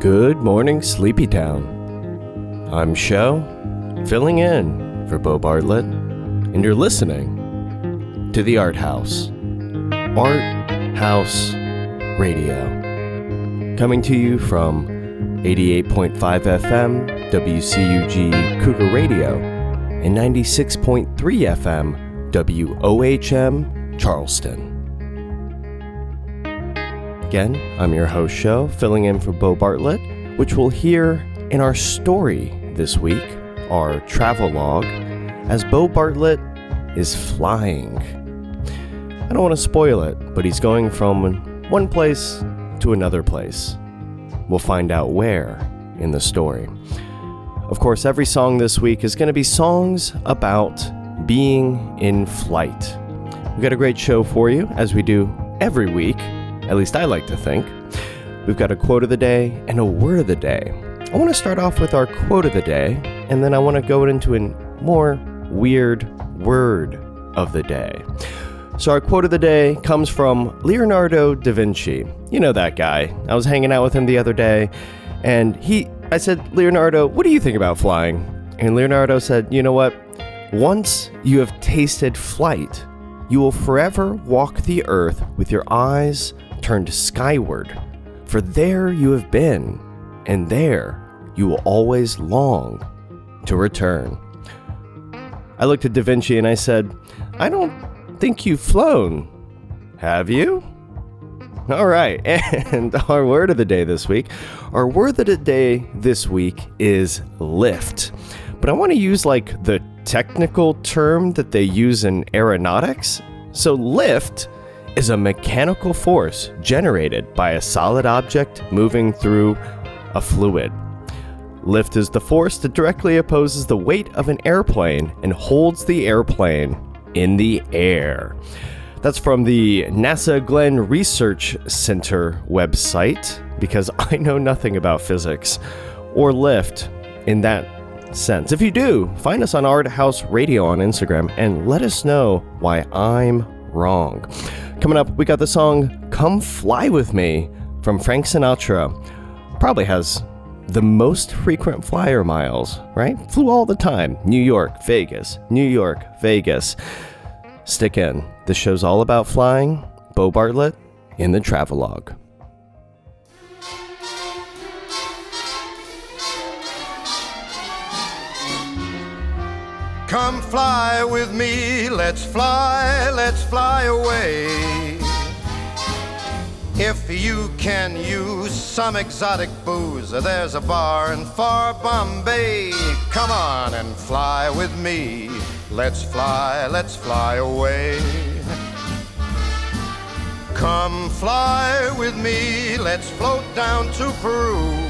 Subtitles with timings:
[0.00, 2.70] Good morning, Sleepy Town.
[2.72, 3.42] I'm Sho,
[4.06, 9.28] filling in for Bo Bartlett, and you're listening to the ArtHaus.
[10.16, 11.52] Art House
[12.18, 13.76] Radio.
[13.76, 14.86] Coming to you from
[15.42, 19.36] 88.5 FM, WCUG Cougar Radio,
[20.02, 24.79] and 96.3 FM, WOHM Charleston.
[27.30, 30.00] Again, I'm your host, Sho, filling in for Bo Bartlett,
[30.36, 33.22] which we'll hear in our story this week,
[33.70, 34.84] our travelogue,
[35.48, 36.40] as Bo Bartlett
[36.96, 37.96] is flying.
[39.22, 42.42] I don't want to spoil it, but he's going from one place
[42.80, 43.76] to another place.
[44.48, 45.56] We'll find out where
[46.00, 46.68] in the story.
[47.68, 50.82] Of course, every song this week is going to be songs about
[51.28, 52.98] being in flight.
[53.52, 56.18] We've got a great show for you, as we do every week.
[56.70, 57.66] At least I like to think.
[58.46, 60.72] We've got a quote of the day and a word of the day.
[61.12, 62.94] I want to start off with our quote of the day,
[63.28, 64.40] and then I want to go into a
[64.80, 65.18] more
[65.50, 66.94] weird word
[67.34, 68.04] of the day.
[68.78, 72.06] So, our quote of the day comes from Leonardo da Vinci.
[72.30, 73.12] You know that guy.
[73.28, 74.70] I was hanging out with him the other day,
[75.24, 78.24] and he, I said, Leonardo, what do you think about flying?
[78.60, 79.92] And Leonardo said, You know what?
[80.52, 82.86] Once you have tasted flight,
[83.28, 87.80] you will forever walk the earth with your eyes turned skyward,
[88.24, 89.80] for there you have been,
[90.26, 92.86] and there you will always long
[93.46, 94.18] to return.
[95.58, 96.94] I looked at Da Vinci and I said,
[97.34, 97.72] I don't
[98.18, 99.28] think you've flown.
[99.98, 100.64] Have you?
[101.68, 102.20] All right,
[102.72, 104.26] and our word of the day this week,
[104.72, 108.12] our word of the day this week is lift.
[108.60, 113.22] But I want to use like the technical term that they use in aeronautics.
[113.52, 114.48] So, lift
[114.96, 119.56] is a mechanical force generated by a solid object moving through
[120.14, 120.72] a fluid.
[121.62, 126.06] Lift is the force that directly opposes the weight of an airplane and holds the
[126.06, 126.76] airplane
[127.14, 128.36] in the air.
[129.02, 135.58] That's from the NASA Glenn Research Center website because I know nothing about physics
[136.14, 136.90] or lift
[137.26, 137.66] in that
[138.16, 138.52] sense.
[138.52, 142.86] If you do, find us on ArtHaus Radio on Instagram and let us know why
[142.92, 144.26] I'm wrong.
[144.80, 147.50] Coming up, we got the song Come Fly With Me
[147.82, 148.90] from Frank Sinatra.
[149.60, 150.24] Probably has
[150.68, 153.18] the most frequent flyer miles, right?
[153.30, 154.16] Flew all the time.
[154.24, 156.76] New York, Vegas, New York, Vegas.
[157.64, 158.24] Stick in.
[158.46, 159.84] This show's all about flying.
[160.14, 160.74] Bo Bartlett
[161.18, 162.12] in the Travelogue.
[170.10, 174.98] Come fly with me, let's fly, let's fly away.
[176.74, 182.72] If you can use some exotic booze, there's a bar in far Bombay.
[183.12, 185.30] Come on and fly with me.
[185.70, 188.00] Let's fly, let's fly away.
[190.54, 194.89] Come fly with me, let's float down to Peru.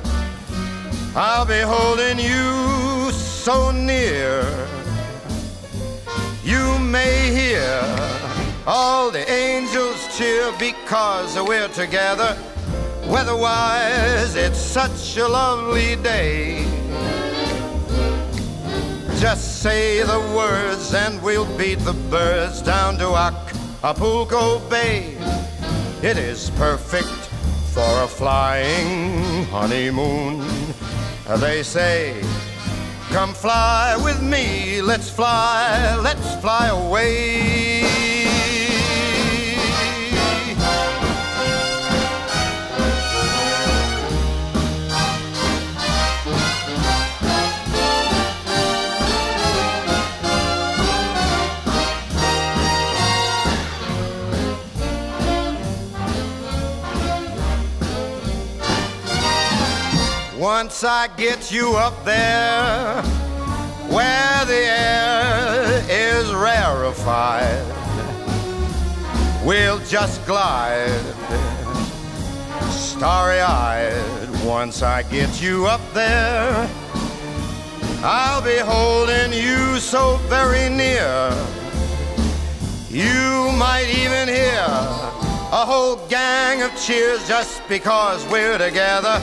[1.13, 4.45] I'll be holding you so near.
[6.41, 7.83] You may hear
[8.65, 12.37] all the angels cheer because we're together.
[13.07, 16.63] Weatherwise, it's such a lovely day.
[19.19, 25.17] Just say the words and we'll beat the birds down to Acapulco Bay.
[26.01, 27.09] It is perfect
[27.73, 30.60] for a flying honeymoon.
[31.27, 32.21] Uh, they say,
[33.09, 37.80] Come fly with me, let's fly, let's fly away.
[60.41, 62.99] Once I get you up there
[63.93, 67.63] where the air is rarefied,
[69.45, 70.99] we'll just glide
[72.71, 74.43] starry eyed.
[74.43, 76.67] Once I get you up there,
[78.01, 81.29] I'll be holding you so very near.
[82.89, 84.65] You might even hear
[85.53, 89.21] a whole gang of cheers just because we're together.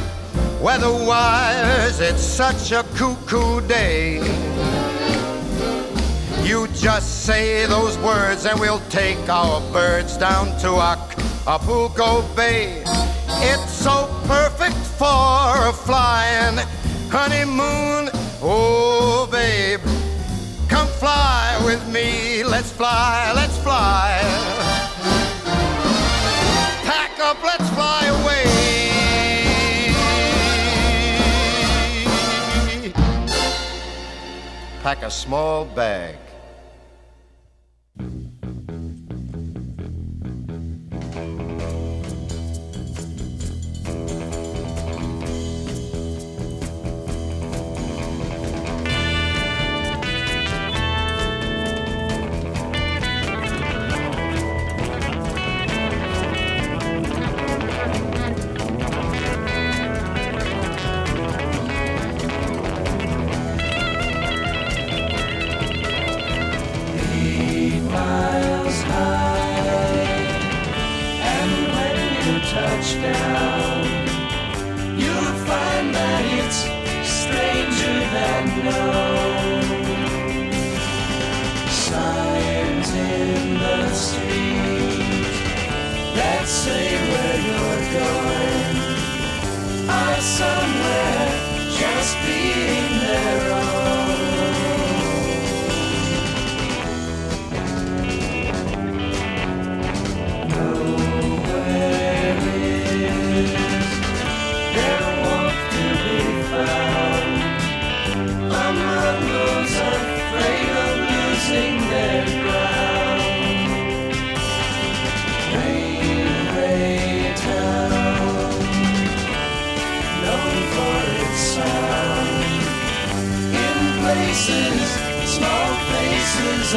[0.60, 4.16] Weatherwise, it's such a cuckoo day.
[6.42, 12.82] You just say those words and we'll take our birds down to Acapulco Bay.
[13.40, 16.58] It's so perfect for a flying
[17.08, 18.10] honeymoon.
[18.42, 19.80] Oh, babe,
[20.68, 22.42] come fly with me.
[22.42, 23.47] Let's fly, let's
[34.88, 36.16] Pack a small bag.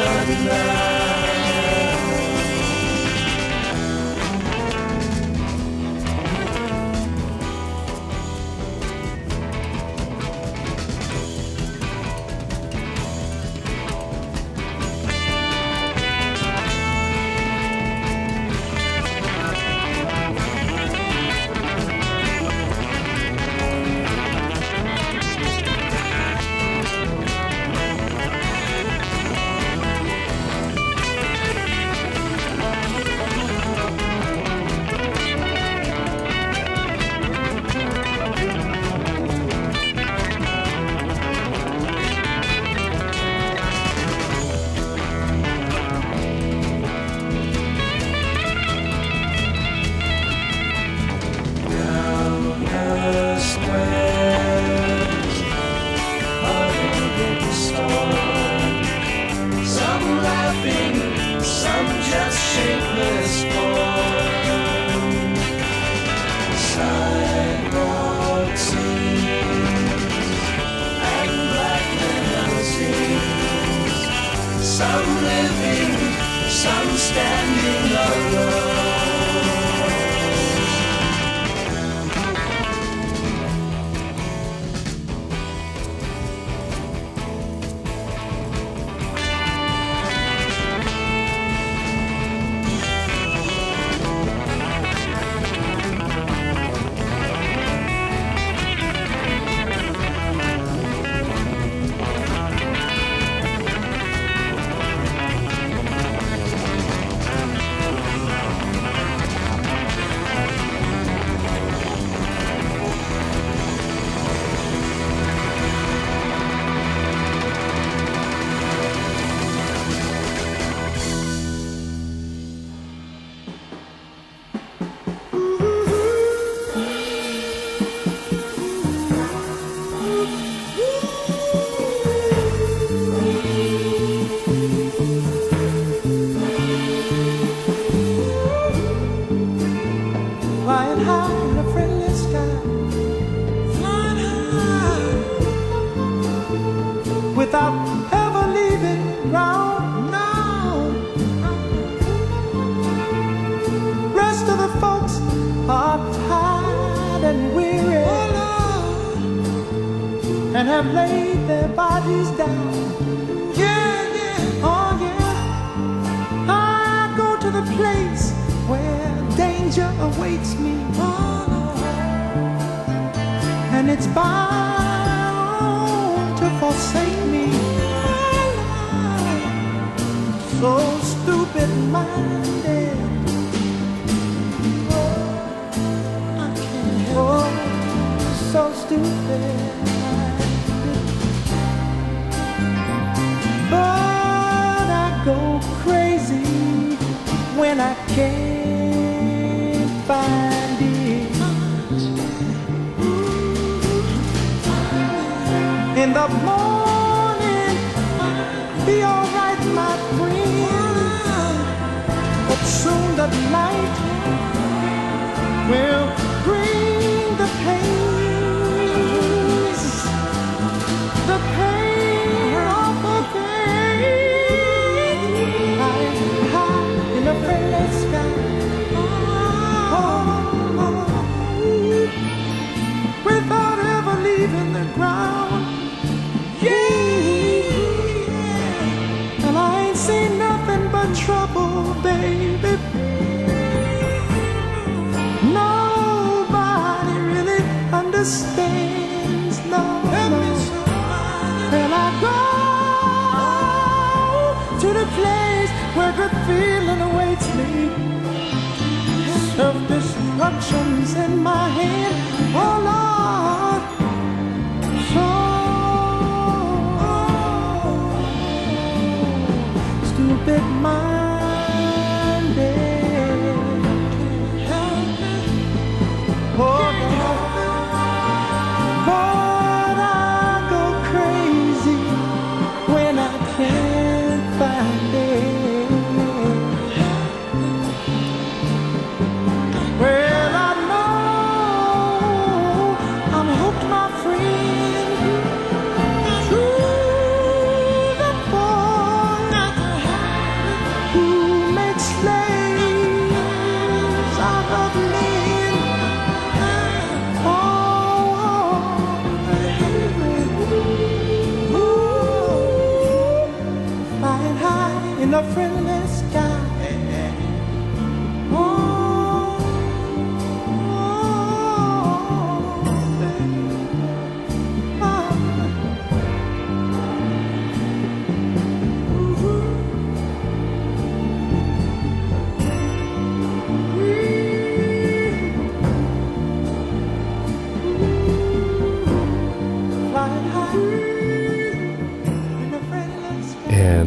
[0.04, 1.01] Places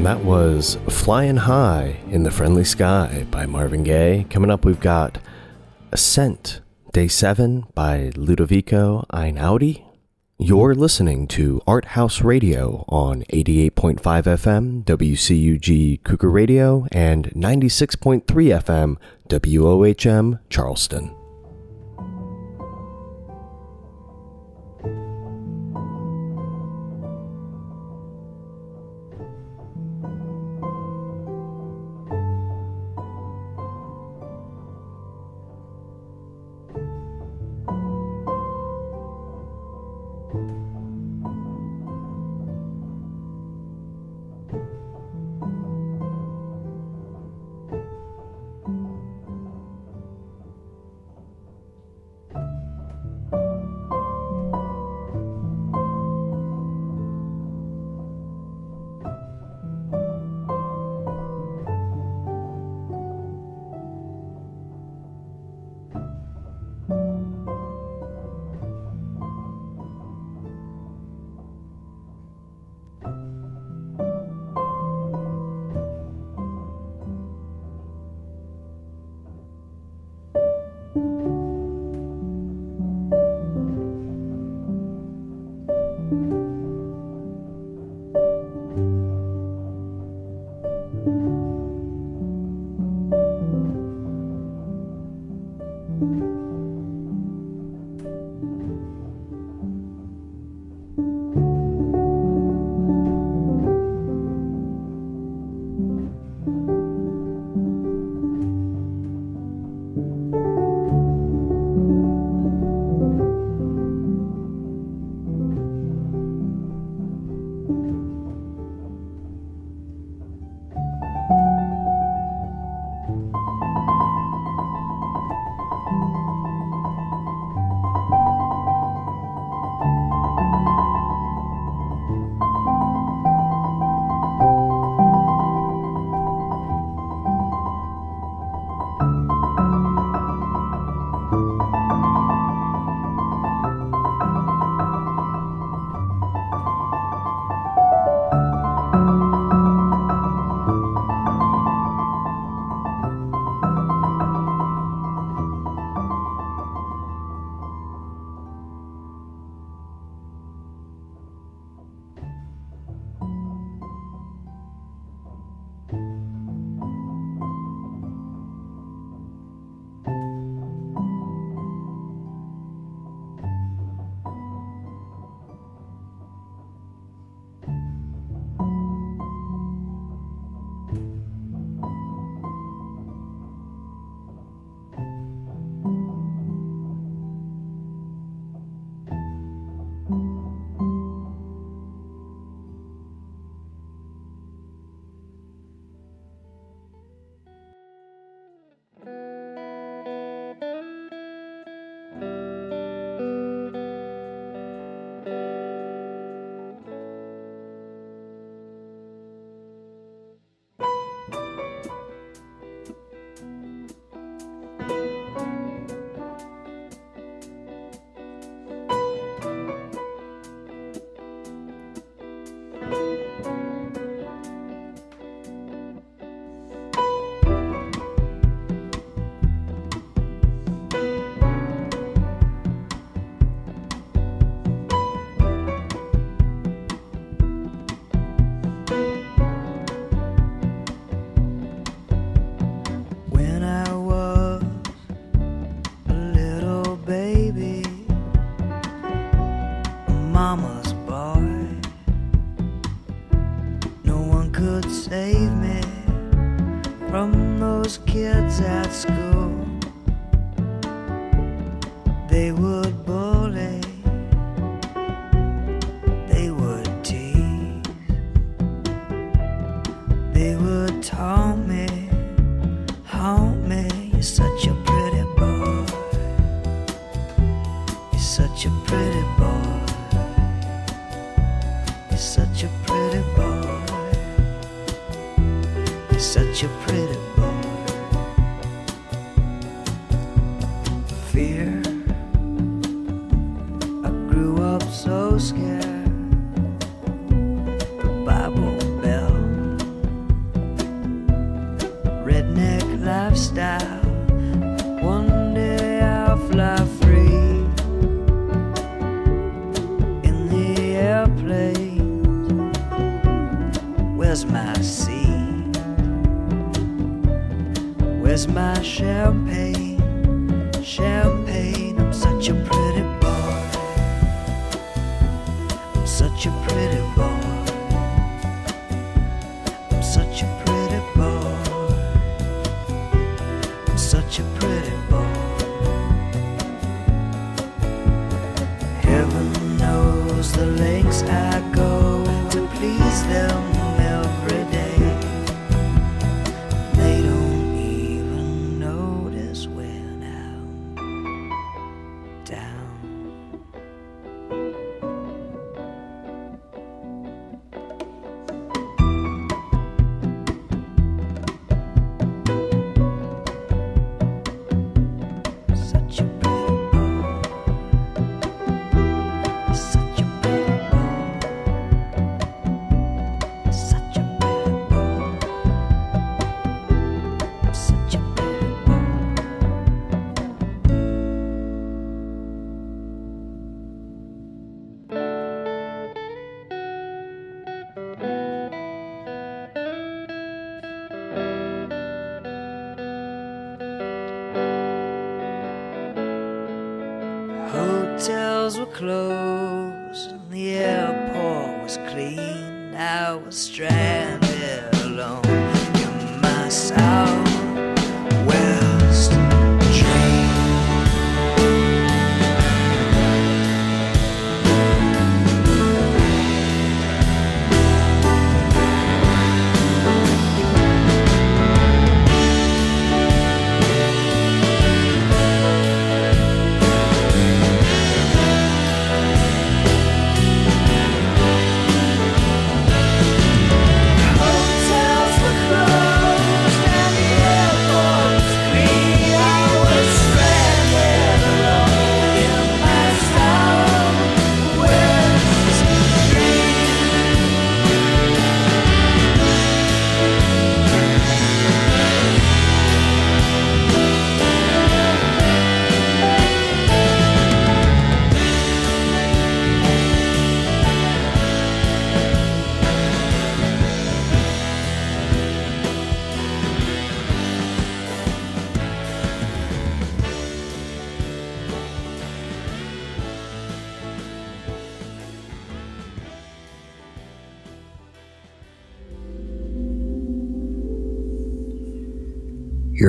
[0.05, 4.27] And that was Flying High in the Friendly Sky by Marvin Gaye.
[4.29, 5.17] Coming up, we've got
[5.91, 6.61] Ascent,
[6.93, 9.83] Day 7 by Ludovico Einaudi.
[10.37, 18.97] You're listening to ArtHaus Radio on 88.5 FM, WCUG Cougar Radio, and 96.3 FM,
[19.27, 21.15] WOHM Charleston.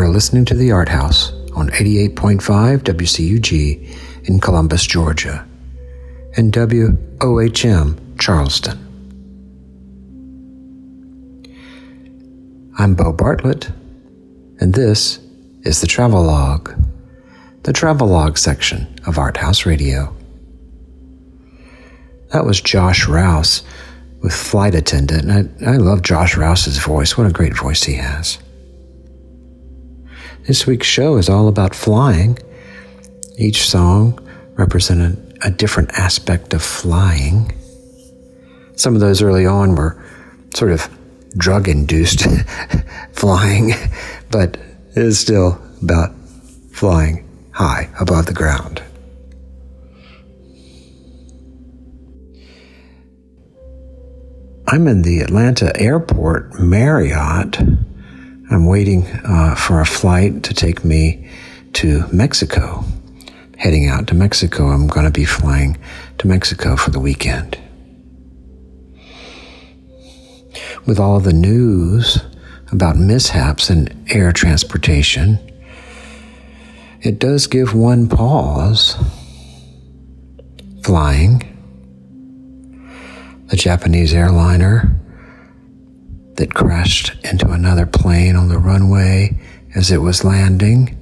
[0.07, 5.45] You're listening to The ArtHaus on 88.5 WCUG in Columbus, Georgia,
[6.37, 8.79] and WOHM Charleston.
[12.79, 13.69] I'm Bo Bartlett,
[14.61, 15.19] and this
[15.63, 16.71] is the Travelogue,
[17.65, 20.15] the Travelogue section of ArtHaus Radio.
[22.31, 23.65] That was Josh Rouse
[24.23, 27.19] with Flight Attendant, and I, I love Josh Rouse's voice.
[27.19, 28.39] What a great voice he has.
[30.47, 32.39] This week's show is all about flying.
[33.37, 34.21] Each song
[34.55, 37.53] represented a different aspect of flying.
[38.77, 40.01] Some of those early on were
[40.55, 40.89] sort of
[41.37, 42.25] drug induced
[43.13, 43.73] flying,
[44.31, 44.57] but
[44.95, 46.15] it is still about
[46.71, 48.81] flying high above the ground.
[54.69, 57.59] I'm in the Atlanta airport Marriott.
[58.51, 61.29] I'm waiting uh, for a flight to take me
[61.75, 62.85] to Mexico.
[63.59, 64.67] Heading out to Mexico.
[64.67, 65.79] I'm going to be flying
[66.19, 67.59] to Mexico for the weekend.
[70.87, 72.23] with all the news
[72.71, 75.39] about mishaps in air transportation,
[77.03, 78.97] it does give one pause.
[80.83, 81.43] Flying,
[83.49, 85.01] the Japanese airliner
[86.37, 89.39] that crashed into another plane on the runway
[89.75, 90.97] as it was landing,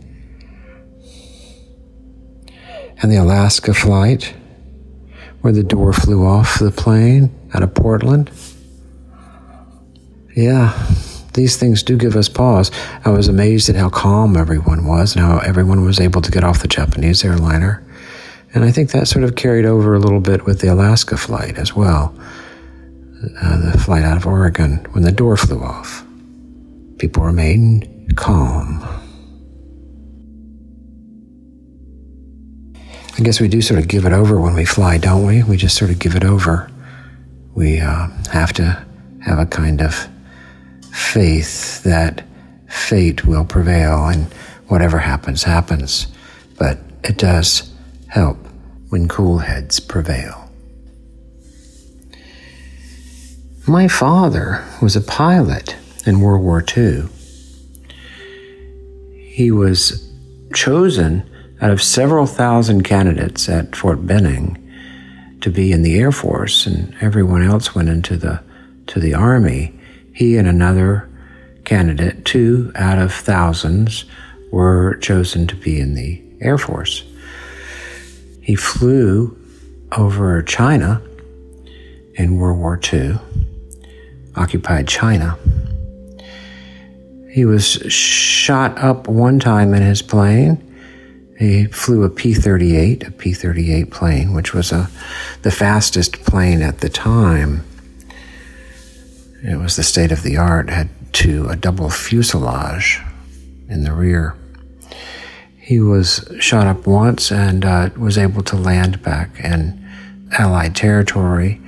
[3.02, 4.34] and the Alaska flight
[5.40, 8.30] where the door flew off the plane out of Portland.
[10.34, 10.72] Yeah,
[11.34, 12.70] these things do give us pause.
[13.04, 16.44] I was amazed at how calm everyone was and how everyone was able to get
[16.44, 17.84] off the Japanese airliner.
[18.54, 21.58] And I think that sort of carried over a little bit with the Alaska flight
[21.58, 22.14] as well.
[23.40, 26.04] Uh, the flight out of Oregon when the door flew off.
[26.98, 28.82] People remained calm.
[33.16, 35.42] I guess we do sort of give it over when we fly, don't we?
[35.42, 36.70] We just sort of give it over.
[37.54, 38.84] We uh, have to
[39.22, 39.94] have a kind of
[40.92, 42.24] faith that
[42.68, 44.24] fate will prevail and
[44.68, 46.08] whatever happens, happens.
[46.58, 47.70] But it does
[48.08, 48.36] help
[48.88, 50.43] when cool heads prevail.
[53.66, 55.74] My father was a pilot
[56.04, 57.04] in World War II.
[59.14, 60.06] He was
[60.52, 61.26] chosen
[61.62, 64.60] out of several thousand candidates at Fort Benning
[65.40, 68.42] to be in the Air Force, and everyone else went into the
[68.88, 69.72] to the Army.
[70.12, 71.08] He and another
[71.64, 74.04] candidate, two out of thousands,
[74.52, 77.02] were chosen to be in the Air Force.
[78.42, 79.38] He flew
[79.92, 81.00] over China
[82.16, 83.18] in World War II,
[84.36, 85.38] occupied China.
[87.30, 90.64] He was shot up one time in his plane
[91.38, 94.88] he flew a P 38, a P 38 plane, which was a,
[95.42, 97.64] the fastest plane at the time.
[99.42, 103.00] It was the state of the art, had to a double fuselage
[103.68, 104.36] in the rear.
[105.58, 109.80] He was shot up once and uh, was able to land back in
[110.38, 111.60] Allied territory.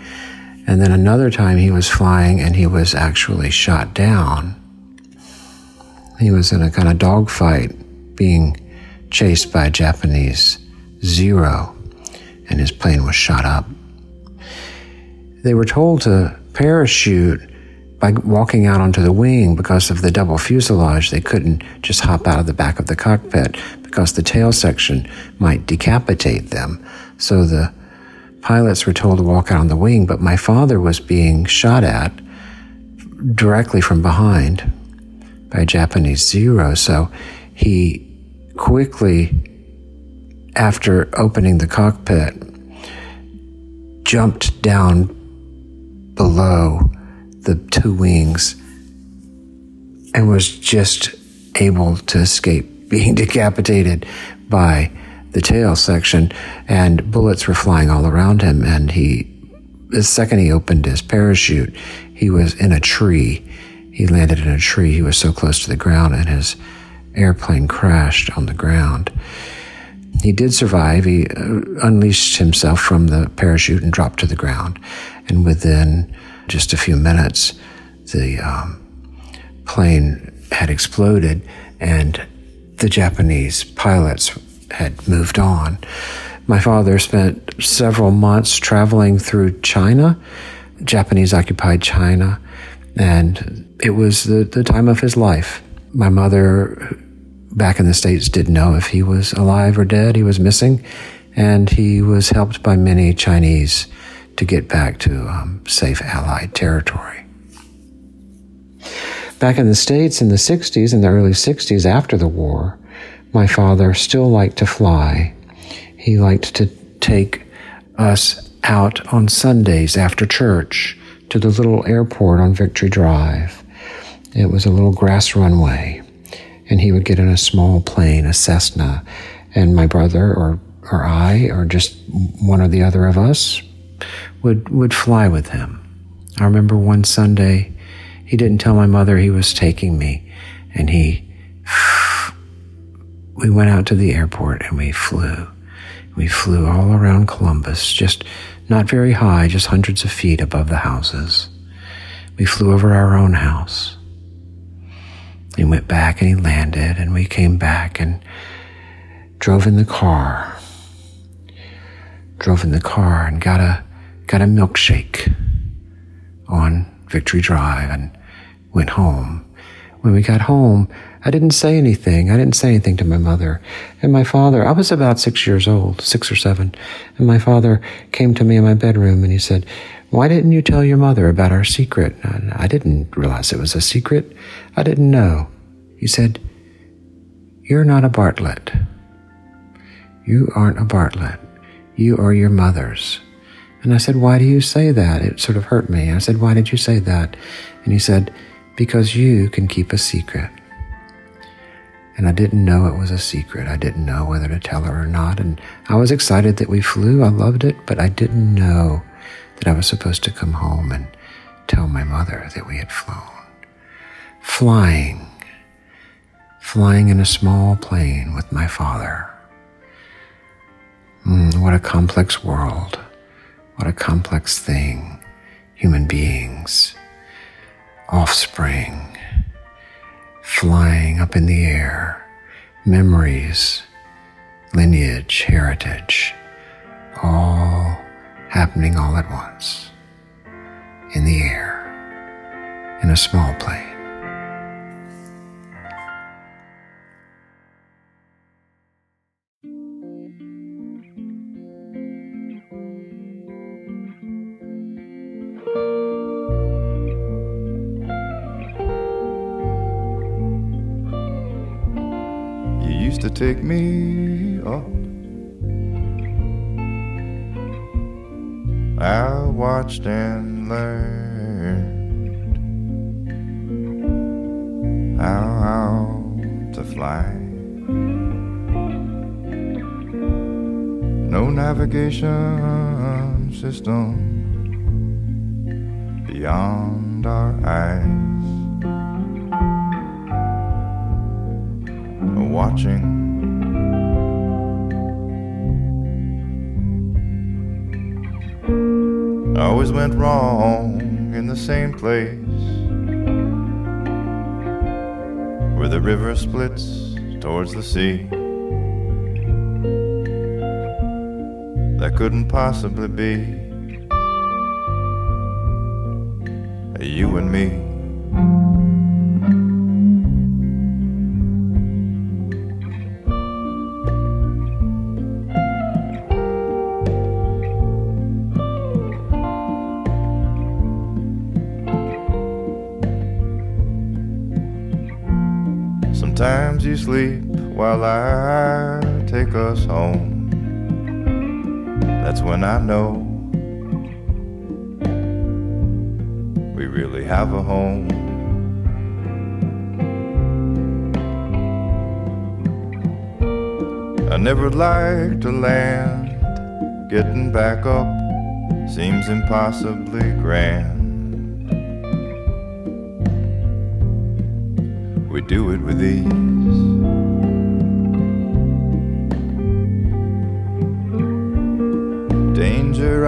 [0.66, 4.60] And then another time he was flying and he was actually shot down.
[6.18, 8.56] He was in a kind of dogfight being
[9.10, 10.58] chased by a Japanese
[11.04, 11.76] Zero,
[12.48, 13.66] and his plane was shot up.
[15.44, 17.40] They were told to parachute
[18.00, 21.10] by walking out onto the wing because of the double fuselage.
[21.10, 25.08] They couldn't just hop out of the back of the cockpit because the tail section
[25.38, 26.84] might decapitate them.
[27.18, 27.72] So the
[28.46, 31.82] pilots were told to walk out on the wing, but my father was being shot
[31.82, 32.12] at
[33.34, 34.72] directly from behind
[35.50, 36.76] by a Japanese Zero.
[36.76, 37.10] So
[37.54, 38.08] he
[38.56, 39.32] quickly,
[40.54, 42.34] after opening the cockpit,
[44.04, 45.06] jumped down
[46.14, 46.88] below
[47.40, 48.54] the two wings
[50.14, 51.16] and was just
[51.56, 54.06] able to escape being decapitated
[54.48, 54.92] by
[55.36, 56.32] the tail section
[56.66, 59.30] and bullets were flying all around him and he
[59.90, 61.76] the second he opened his parachute
[62.14, 63.46] he was in a tree
[63.92, 66.56] he landed in a tree he was so close to the ground and his
[67.16, 69.10] airplane crashed on the ground.
[70.22, 71.04] He did survive.
[71.04, 74.78] He uh, unleashed himself from the parachute and dropped to the ground.
[75.28, 76.14] And within
[76.48, 77.58] just a few minutes,
[78.12, 78.82] the um,
[79.66, 81.46] plane had exploded
[81.80, 82.26] and
[82.76, 84.36] the Japanese pilots
[84.70, 85.78] had moved on.
[86.46, 90.18] My father spent several months traveling through China,
[90.84, 92.40] Japanese occupied China,
[92.96, 95.62] and it was the, the time of his life.
[95.92, 96.96] My mother,
[97.52, 100.14] back in the States didn't know if he was alive or dead.
[100.14, 100.84] He was missing,
[101.34, 103.86] and he was helped by many Chinese
[104.36, 107.24] to get back to um, safe Allied territory.
[109.38, 112.78] Back in the States in the 60s, in the early 60s after the war,
[113.36, 115.30] my father still liked to fly.
[115.98, 116.66] He liked to
[117.00, 117.42] take
[117.98, 120.96] us out on Sundays after church
[121.28, 123.62] to the little airport on Victory Drive.
[124.34, 126.02] It was a little grass runway
[126.70, 129.04] and he would get in a small plane, a Cessna,
[129.54, 130.58] and my brother or
[130.90, 131.94] or I or just
[132.40, 133.60] one or the other of us
[134.42, 135.70] would would fly with him.
[136.38, 137.74] I remember one Sunday
[138.24, 140.32] he didn't tell my mother he was taking me
[140.74, 141.22] and he
[143.36, 145.48] we went out to the airport and we flew.
[146.16, 148.24] We flew all around Columbus, just
[148.68, 151.48] not very high, just hundreds of feet above the houses.
[152.38, 153.96] We flew over our own house.
[155.56, 158.22] He went back and he landed, and we came back and
[159.38, 160.56] drove in the car.
[162.38, 163.82] Drove in the car and got a
[164.26, 165.34] got a milkshake
[166.48, 168.16] on Victory Drive and
[168.72, 169.44] went home.
[170.00, 170.88] When we got home,
[171.26, 172.30] I didn't say anything.
[172.30, 173.60] I didn't say anything to my mother.
[174.00, 176.72] And my father, I was about six years old, six or seven.
[177.18, 177.80] And my father
[178.12, 179.66] came to me in my bedroom and he said,
[180.10, 182.14] Why didn't you tell your mother about our secret?
[182.22, 184.36] And I didn't realize it was a secret.
[184.76, 185.48] I didn't know.
[185.98, 186.38] He said,
[187.62, 188.72] You're not a Bartlett.
[190.24, 191.40] You aren't a Bartlett.
[191.96, 193.18] You are your mother's.
[193.82, 195.22] And I said, Why do you say that?
[195.22, 196.12] It sort of hurt me.
[196.12, 197.36] I said, Why did you say that?
[197.82, 198.32] And he said,
[198.76, 200.52] Because you can keep a secret.
[202.16, 203.68] And I didn't know it was a secret.
[203.68, 205.38] I didn't know whether to tell her or not.
[205.38, 207.22] And I was excited that we flew.
[207.22, 209.02] I loved it, but I didn't know
[209.56, 211.06] that I was supposed to come home and
[211.66, 213.20] tell my mother that we had flown.
[214.40, 215.26] Flying.
[216.60, 219.30] Flying in a small plane with my father.
[221.26, 222.98] Mm, what a complex world.
[223.76, 225.22] What a complex thing.
[225.74, 226.94] Human beings.
[228.08, 229.15] Offspring
[230.46, 232.24] flying up in the air,
[232.86, 233.82] memories,
[234.74, 236.32] lineage, heritage,
[237.20, 237.98] all
[238.48, 239.90] happening all at once.
[241.14, 241.82] In the air,
[243.02, 243.95] in a small plane.
[263.36, 264.86] Take me up.
[268.98, 272.46] I watched and learned
[275.20, 276.24] how
[276.72, 277.30] to fly.
[281.28, 284.16] No navigation system
[286.26, 288.16] beyond our eyes.
[292.56, 293.15] watching.
[299.66, 301.00] Always went wrong
[301.34, 302.38] in the same place
[305.76, 308.28] where the river splits towards the sea.
[311.98, 313.34] That couldn't possibly be
[317.04, 317.85] you and me.
[337.76, 340.48] While I take us home.
[342.00, 343.22] That's when I know
[346.74, 348.08] we really have a home.
[354.32, 356.30] I never like to land,
[357.10, 358.08] getting back up
[358.88, 360.94] seems impossibly grand.
[365.30, 367.05] We do it with ease.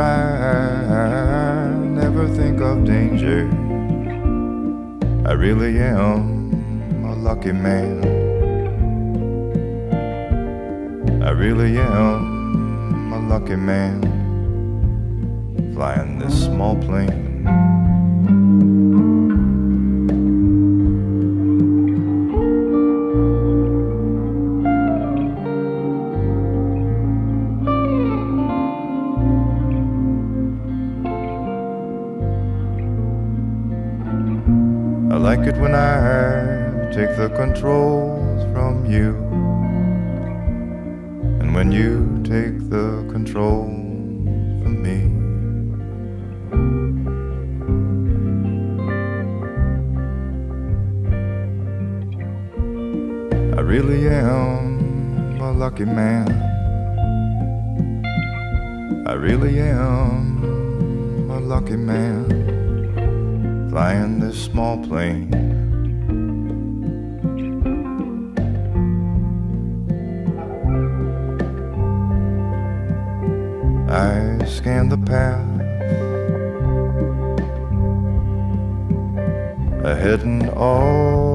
[0.00, 3.48] I never think of danger.
[5.26, 8.04] I really am a lucky man.
[11.22, 14.02] I really am a lucky man
[15.74, 17.27] flying this small plane.
[59.60, 65.34] Am a lucky man flying this small plane.
[73.90, 75.48] I scan the path
[79.84, 81.27] ahead and all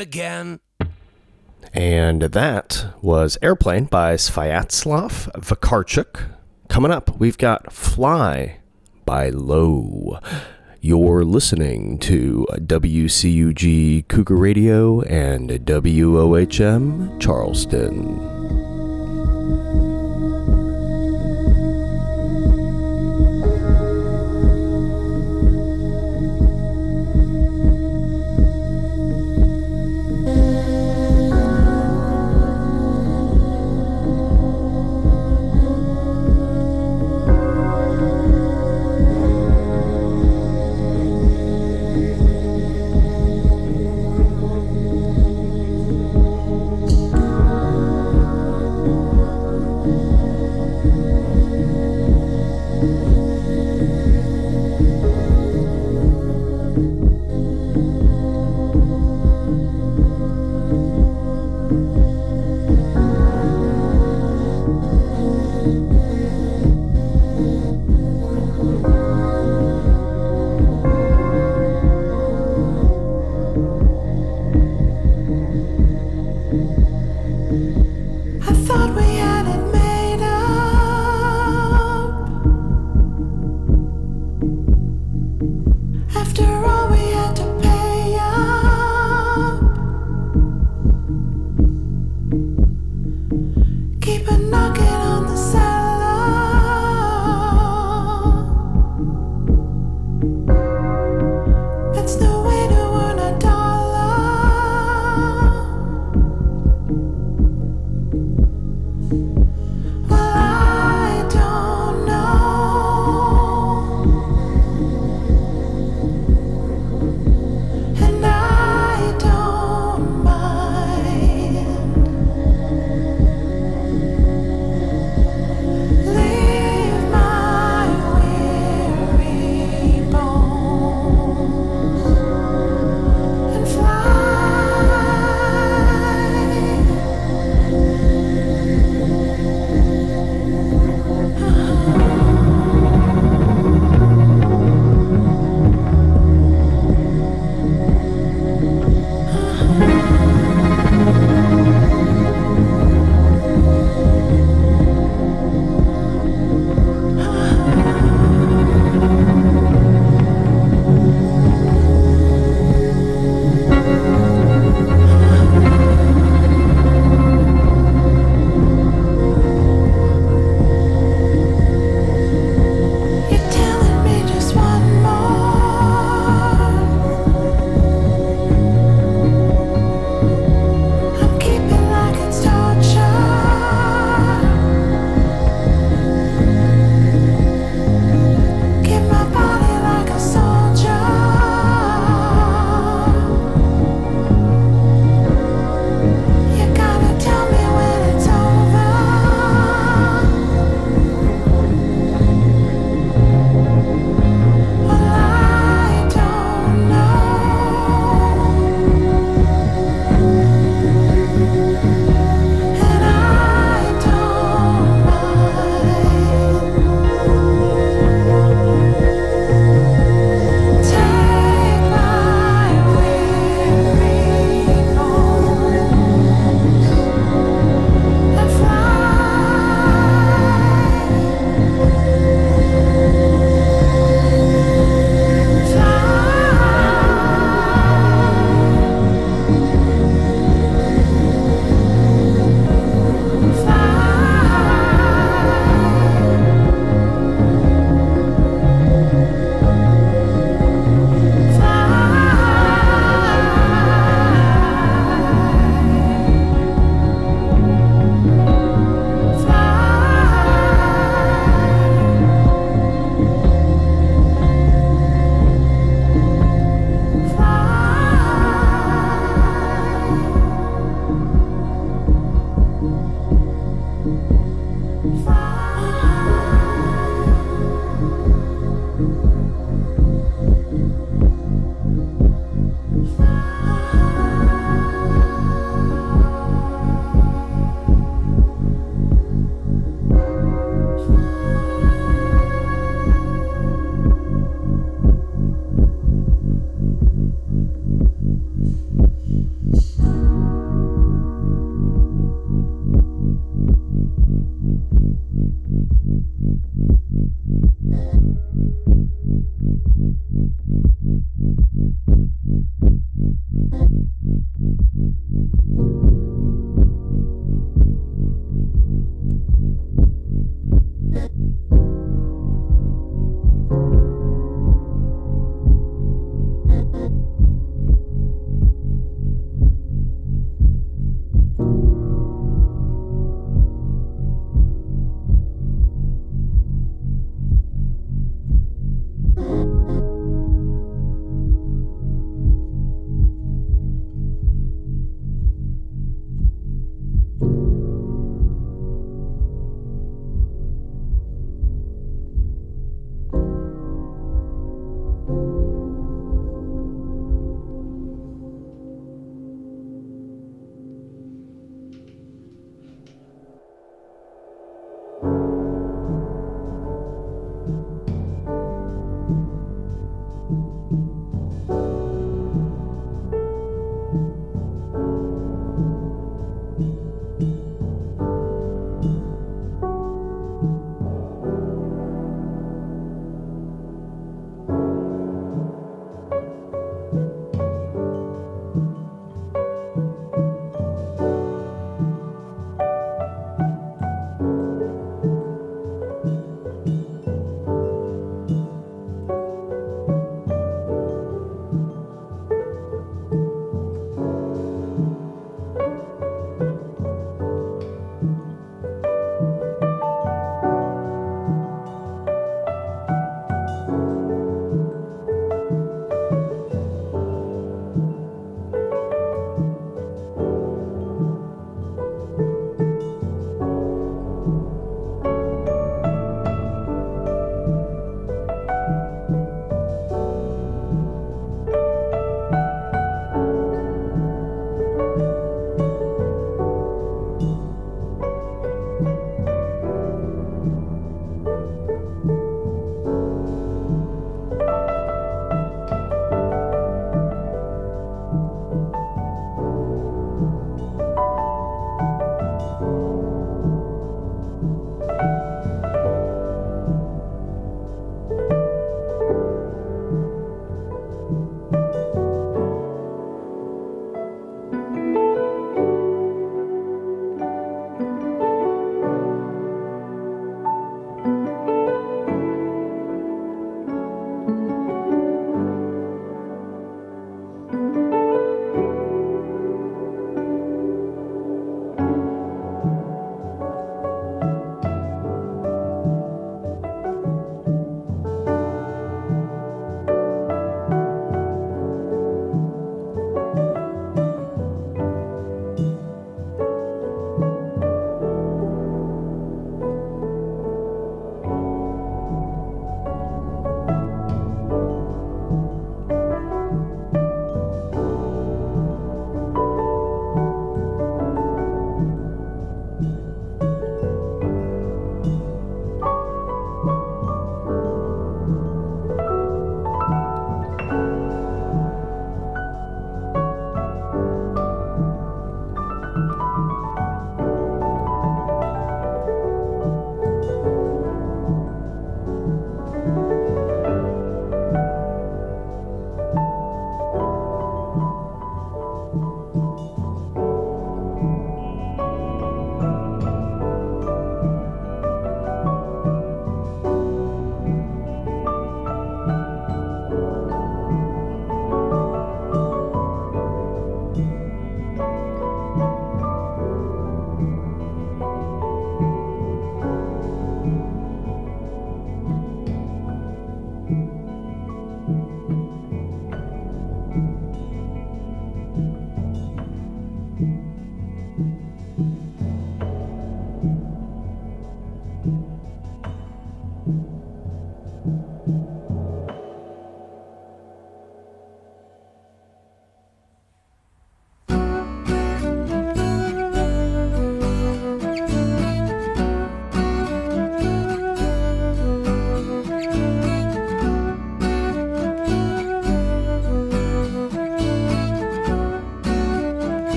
[0.00, 0.60] again.
[1.72, 6.30] And that was Airplane by Sviatoslav Vakarchuk.
[6.68, 8.60] Coming up, we've got Fly
[9.04, 10.18] by Low.
[10.80, 18.69] You're listening to WCUG Cougar Radio and WOHM Charleston.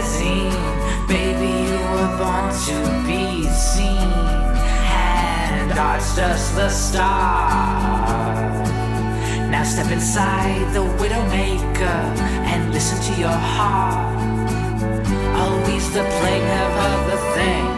[0.00, 0.52] Magazine.
[1.06, 2.76] Baby, you were born to
[3.06, 4.12] be seen.
[4.92, 7.18] And art's just the start.
[9.50, 12.00] Now step inside the Widowmaker
[12.52, 14.16] and listen to your heart.
[15.36, 17.69] Always the plague, never other thing.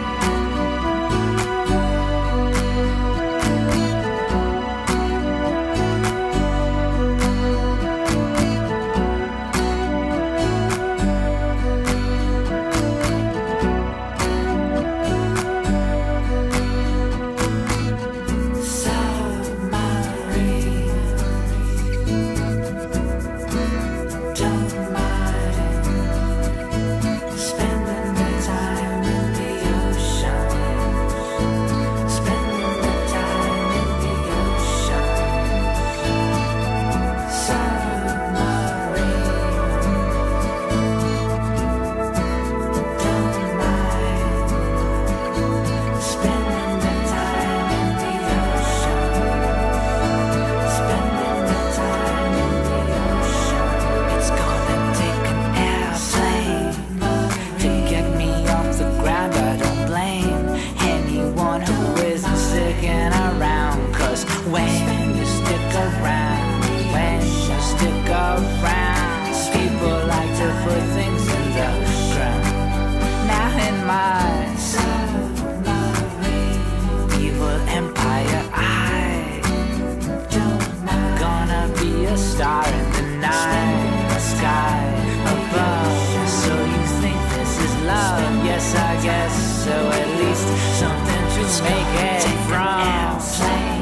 [89.95, 90.47] At least
[90.79, 93.72] something to make it from.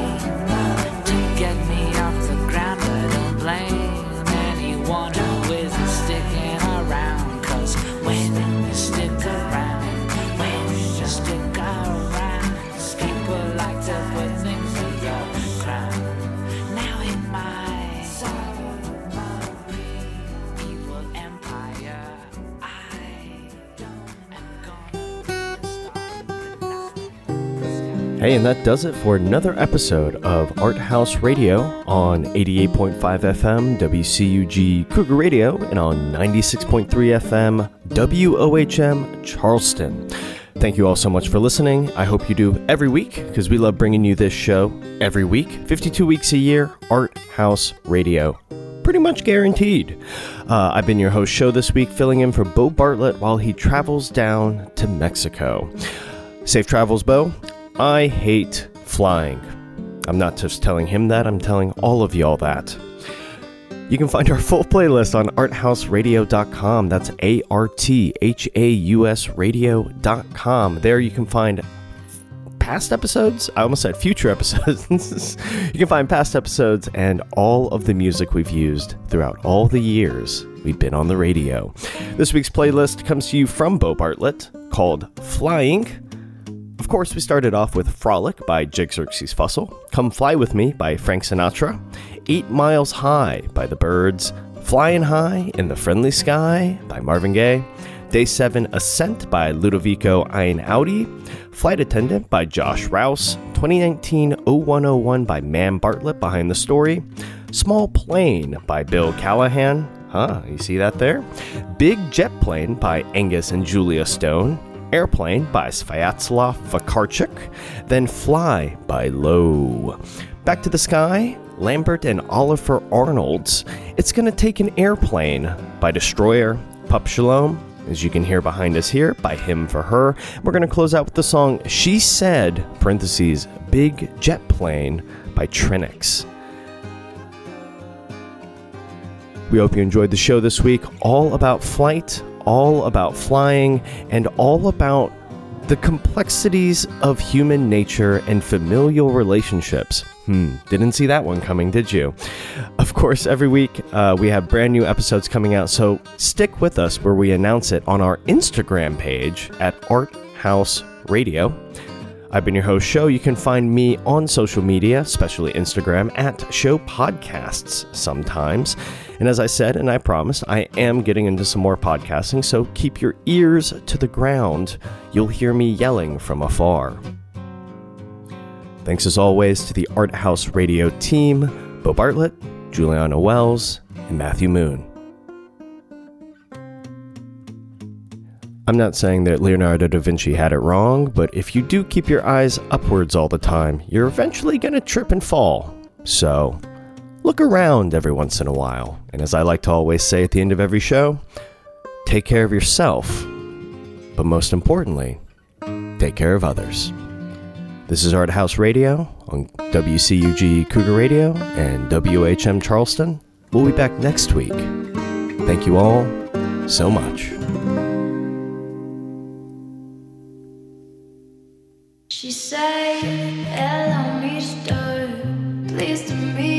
[28.22, 34.88] Hey, and that does it for another episode of ArtHaus Radio on 88.5 FM WCUG
[34.90, 40.08] Cougar Radio and on 96.3 FM WOHM Charleston.
[40.58, 41.90] Thank you all so much for listening.
[41.94, 45.50] I hope you do every week because we love bringing you this show every week.
[45.66, 48.38] 52 weeks a year, Art House Radio.
[48.84, 49.98] Pretty much guaranteed.
[50.48, 53.52] Uh, I've been your host show this week, filling in for Bo Bartlett while he
[53.52, 55.68] travels down to Mexico.
[56.44, 57.32] Safe travels, Bo.
[57.76, 59.40] I hate flying.
[60.08, 62.76] I'm not just telling him that, I'm telling all of y'all that.
[63.88, 66.88] You can find our full playlist on arthouseradio.com.
[66.88, 70.80] That's A R T H A U S radio.com.
[70.80, 71.62] There you can find
[72.58, 73.50] past episodes.
[73.56, 75.36] I almost said future episodes.
[75.66, 79.80] you can find past episodes and all of the music we've used throughout all the
[79.80, 81.74] years we've been on the radio.
[82.16, 86.11] This week's playlist comes to you from Bo Bartlett called Flying.
[86.82, 90.96] Of course, we started off with Frolic by Jigxerxes Fussell, Come Fly With Me by
[90.96, 91.80] Frank Sinatra,
[92.26, 97.64] Eight Miles High by The Byrds, Flying High in the Friendly Sky by Marvin Gaye,
[98.10, 101.06] Day 7 Ascent by Ludovico Einaudi,
[101.54, 107.00] Flight Attendant by Josh Rouse, 2019 0101 by Man Bartlett Behind the Story,
[107.52, 111.24] Small Plane by Bill Callahan, huh, you see that there?
[111.78, 114.58] Big Jet Plane by Angus and Julia Stone,
[114.92, 117.52] Airplane by Sviatoslav Vakarchuk,
[117.88, 119.98] then Fly by Low.
[120.44, 123.64] Back to the Sky, Lambert and Oliver Arnold's
[123.96, 128.88] It's Gonna Take an Airplane by Destroyer, Pup Shalom, as you can hear behind us
[128.88, 130.14] here, by Him for Her.
[130.42, 135.02] We're gonna close out with the song She Said, parentheses, Big Jet Plane
[135.34, 136.26] by Trinix.
[139.50, 140.82] We hope you enjoyed the show this week.
[141.02, 143.80] All about flight, all about flying,
[144.10, 145.12] and all about
[145.68, 150.00] The complexities of human nature and familial relationships.
[150.26, 152.14] Hmm, didn't see that one coming, did you?
[152.78, 156.78] Of course, every week uh, we have brand new episodes coming out, so stick with
[156.80, 161.56] us where we announce it on our Instagram page at Art House Radio.
[162.32, 163.06] I've been your host, Show.
[163.06, 168.76] You can find me on social media, especially Instagram, at Show Podcasts sometimes.
[169.22, 172.64] And as I said, and I promise, I am getting into some more podcasting, so
[172.74, 174.78] keep your ears to the ground.
[175.12, 176.98] You'll hear me yelling from afar.
[178.82, 182.34] Thanks as always to the ArtHaus Radio team, Bo Bartlett,
[182.72, 184.84] Juliana Wells, and Matthew Moon.
[188.66, 192.08] I'm not saying that Leonardo da Vinci had it wrong, but if you do keep
[192.08, 195.72] your eyes upwards all the time, you're eventually going to trip and fall.
[196.02, 196.58] So,
[197.22, 198.98] look around every once in a while.
[199.12, 201.18] And as I like to always say at the end of every show,
[202.06, 203.24] take care of yourself.
[204.16, 205.18] But most importantly,
[205.98, 206.92] take care of others.
[207.88, 213.20] This is ArtHaus Radio on WCUG Cougar Radio and WHM Charleston.
[213.52, 214.52] We'll be back next week.
[215.46, 216.06] Thank you all
[216.68, 217.30] so much.
[222.08, 224.78] She said, Hello, mister.
[226.06, 226.51] To meet